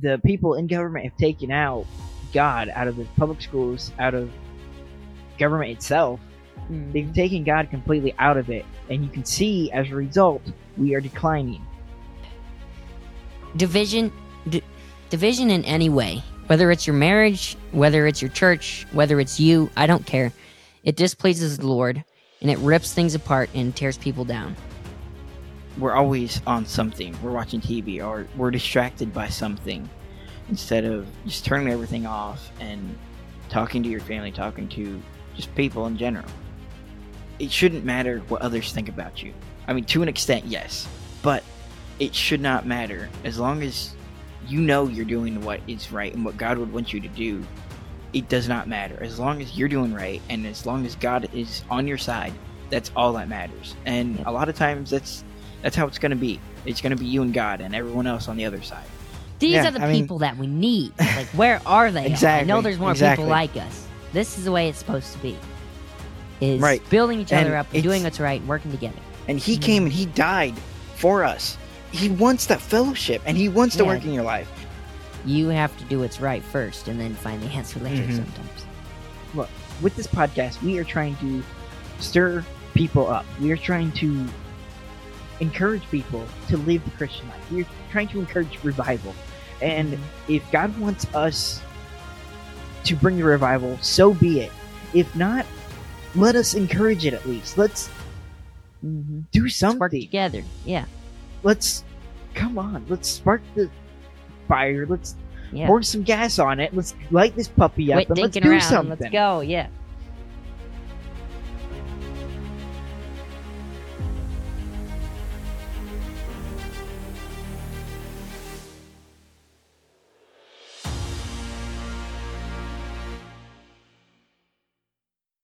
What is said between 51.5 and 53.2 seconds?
on your side. That's all